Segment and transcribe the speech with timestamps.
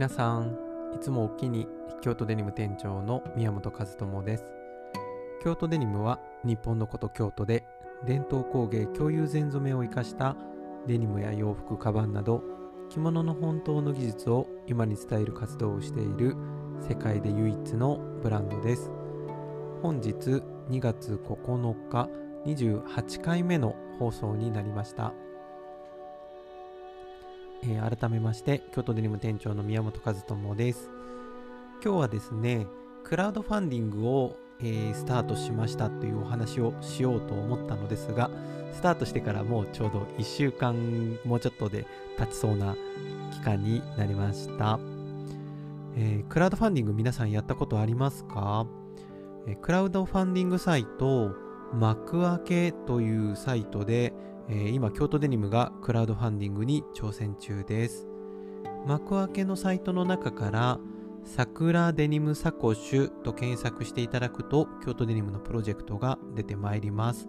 [0.00, 0.56] 皆さん
[0.94, 1.68] いつもおきに
[2.00, 4.44] 京都デニム店長の宮本和智です。
[5.42, 7.66] 京都デニムは日本のこと京都で
[8.06, 10.36] 伝統工芸共有前染めを生かした
[10.86, 12.42] デニムや洋服カバンなど
[12.88, 16.34] 着物の本当の技術を今に伝える活動をしている
[16.80, 18.90] 世界で唯一のブランドです。
[19.82, 20.14] 本日
[20.70, 22.08] 2月9日
[22.46, 25.12] 28回目の放送になりました。
[27.62, 30.90] えー、改めまして京都デニム店長の宮本和智です。
[31.82, 32.66] 今日はですね
[33.04, 38.30] クラウドファンディングを、えー、スタートしましたというお話をしようと思ったのですが
[38.72, 41.86] スタートしてからもうちょうど1週間もうちょっとで
[42.18, 42.76] 経ちそうな
[43.32, 44.78] 期間になりました、
[45.96, 48.66] えー、クラウドファンディング皆さんやったことありますか、
[49.46, 51.34] えクラウドファンディングサイト
[51.72, 54.12] 幕開けというサイトで
[54.48, 58.08] えー、今京都デニムがクラウドファンディングに挑戦中です。
[58.86, 60.78] 幕開けのサイトの中から
[61.24, 67.28] 桜デニムサコッシュと検索していただくと京都デニムのプロジェクトが出てまいります。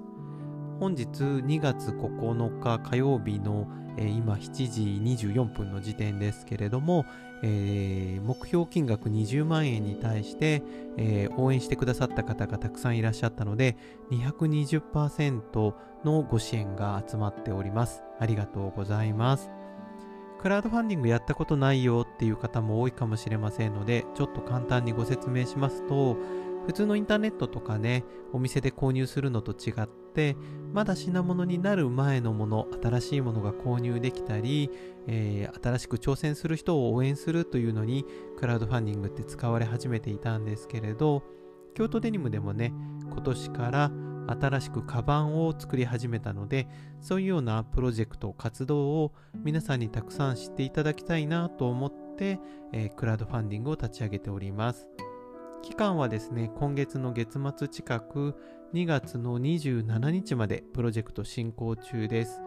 [0.81, 4.81] 本日2月9日火曜日の、えー、今7時
[5.27, 7.05] 24分の時点ですけれども、
[7.43, 10.63] えー、目標金額20万円に対して、
[10.97, 13.77] えー、応援してくださった方がたくさんいらっしゃったので
[14.09, 18.01] 220%のご支援が集まっております。
[18.19, 19.51] ありがとうございます。
[20.41, 26.17] クラウドファンディングやったことないよっていう方も多いかもしれませんのでちょっと簡単にご説明しますと
[26.65, 30.35] 普通のインターネットとかねお店で購入するのと違って
[30.73, 34.69] まだ品物になる前のもの新しいものが購入できたり、
[35.07, 38.05] えー、新しく挑戦する人を応援するというのに
[38.37, 41.23] クラウドファンディングって使われ始めていたんですけれど
[41.73, 42.73] 京都デニムでもね
[43.09, 43.91] 今年から
[44.27, 46.67] 新しくカバンを作り始めたので
[47.01, 52.39] そういうようなプロジェクト活動を皆さんにたくさん知っていただきたいなと思って、
[52.71, 54.87] えー、クラウドファンディングを立ち上げております。
[55.61, 58.35] 期間はですね、今月の月末近く
[58.73, 62.41] 2月の27日までプロジェクト進行中です。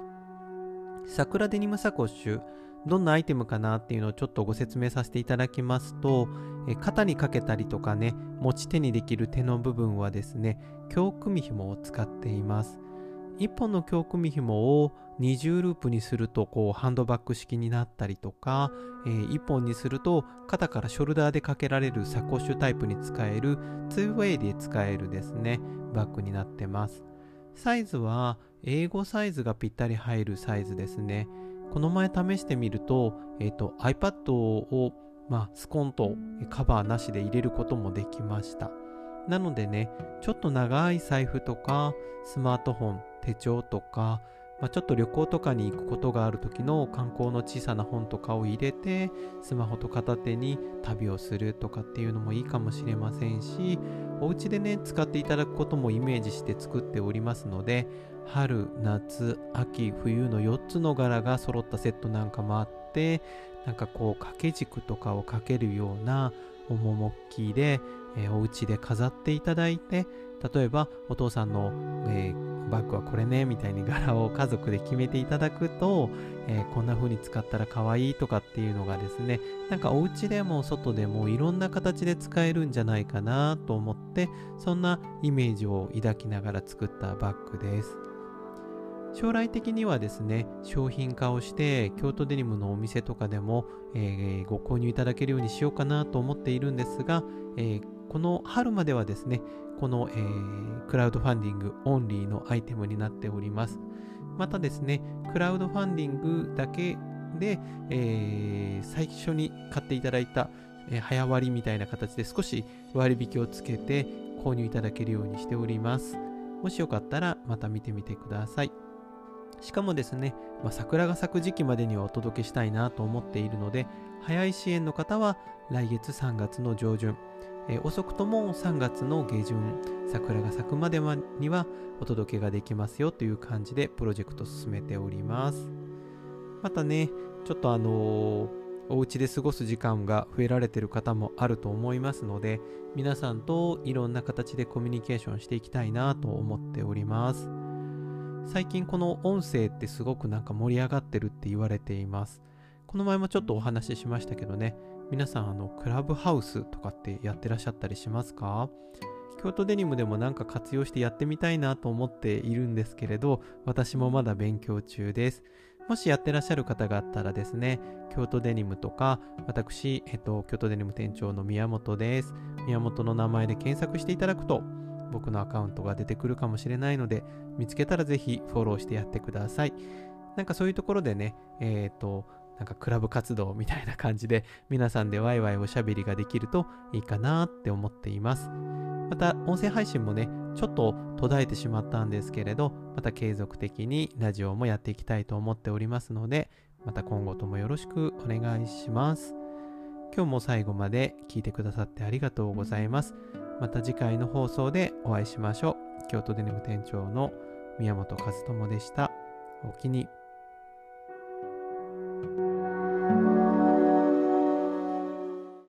[1.06, 2.42] 桜デニムサコッシュ、
[2.86, 6.28] どんなアイテムかなっていうのをちょっとご説明させていただきますと、
[6.66, 10.58] え肩にかけたりとかね、持ち手にできる手の部分はですね、
[10.88, 12.80] 強組紐を使っています。
[13.38, 18.72] 1本の強組紐を二重ループにするとこうハンドバッグ式になったりとか、
[19.06, 23.58] えー、1本にすると肩からショルダーでかけられるサコッシュタイプに使える
[23.90, 25.60] 2way で使えるですね
[25.92, 27.04] バッグになってます。
[27.54, 31.28] サイズは英語サイズがぴったり入るサイズですね。
[31.74, 34.92] この前試してみると,、えーと、iPad を、
[35.28, 36.14] まあ、スコンと
[36.48, 38.70] カバーなしで入れることもできました
[39.28, 39.90] なのでね
[40.20, 41.92] ちょっと長い財布とか
[42.24, 44.20] スマートフォン手帳とか
[44.60, 49.10] まあ、ちょっと旅行とかに行くことがある時の観光の小さな本とかを入れて
[49.42, 53.78] スマホと片手に旅をするとかっていうのもいいかもしれませんし
[54.20, 57.86] お家でね使っていただくこともイメージして作っておりますので
[58.26, 63.20] 春夏秋冬の4つの柄が揃ったセットなんかもあって
[63.66, 66.32] なんかこう掛け軸とかをかけるような
[66.68, 67.80] 趣で、
[68.16, 70.06] えー、お家で飾っていただいて
[70.54, 71.72] 例えばお父さんの、
[72.08, 76.10] えー、バッグはこれねみたいに柄を家族で決めていただくと、
[76.48, 79.40] えー、こんな風に使ったら可愛いとかっていうのがですね
[79.70, 84.28] なんかお家でも外でもいろんな形で使えるんじゃないかなと思って
[84.58, 88.14] そんなイメージを抱きながら作ったバッグです。
[89.14, 97.22] 将来的にはですね商品化をして京都デニムのお店とかでも、えー、ご購入いただけるようにしようかなと思っているんですが、
[97.56, 99.40] えー、この春まではですね
[99.78, 103.80] この、えー、クラウドファンディングオンリーのアイテムになっております。
[104.38, 105.00] またですね
[105.32, 106.96] クラウドファンディングだけ
[107.38, 107.58] で、
[107.90, 110.50] えー、最初に買っていただいた、
[110.90, 114.06] えー、早割みたいな形で少し割引をつけて
[114.44, 116.16] 購入いただけるようにしております。
[116.62, 118.72] もしよかったらまた見てみてください。
[119.60, 123.86] しかもですね、まあ、桜が咲く時期までにはお届けしたいなと思っているので、
[124.22, 125.36] 早い支援の方は
[125.70, 127.16] 来月3月の上旬、
[127.68, 129.56] え、遅くとも3月の下旬、
[130.08, 131.00] 桜が咲くまで
[131.40, 131.66] には
[132.00, 135.70] お届けができますよという感じでプロジェクト進めております。
[136.62, 137.10] またね、
[137.44, 138.48] ちょっとあのー、
[138.90, 142.60] お家で過ごす時間が増えられてる方もあると思いますので、
[142.94, 147.48] 皆さんといろんな形でコミュニケーションしていきたいなと思っております。
[148.46, 152.42] 最近この音声ってすごくなんか盛り上がってるって言われています。
[152.86, 154.76] この前もちょっとお話ししましたけどね、
[155.10, 158.68] 皆さんあのクラブハウスとかってやってらっしゃったりしますか？
[159.42, 165.42] 京都デニムでもなんか活用してやってみたいなと思っているんですけれど、私もまだ勉強中です。
[165.86, 167.78] もしやってらっしゃる方があったらですね、
[168.14, 172.32] 京都デニムとか、私、えっと、京都デニム店長の宮本です。
[172.66, 174.62] 宮本の名前で検索していただくと、
[175.12, 177.22] 僕のアカウントが出てくるかもしれないので、
[177.58, 179.74] 見つけたらぜひフォローしてやってください。
[180.36, 182.24] なんかそういうところでね、えっ、と、
[182.58, 188.50] なんかクラブ活動みたいな感じで皆さんでワイワイおしゃべりができるといいかなって思っています。
[189.10, 196.50] また音声配信もね、ちょっと途絶えてしまったんですけれど、また継続的にラジオもやっていきたいと思っておりますので、
[196.84, 199.34] また今後ともよろしくお願いします。
[200.14, 203.14] 今日も最後まで聞いてくださってありがとうございます。
[203.60, 206.08] また次回の放送でお会いしましょう。
[206.08, 207.32] 京都デニム店長の
[207.78, 209.10] 宮本和智でした。
[209.64, 210.08] お気に。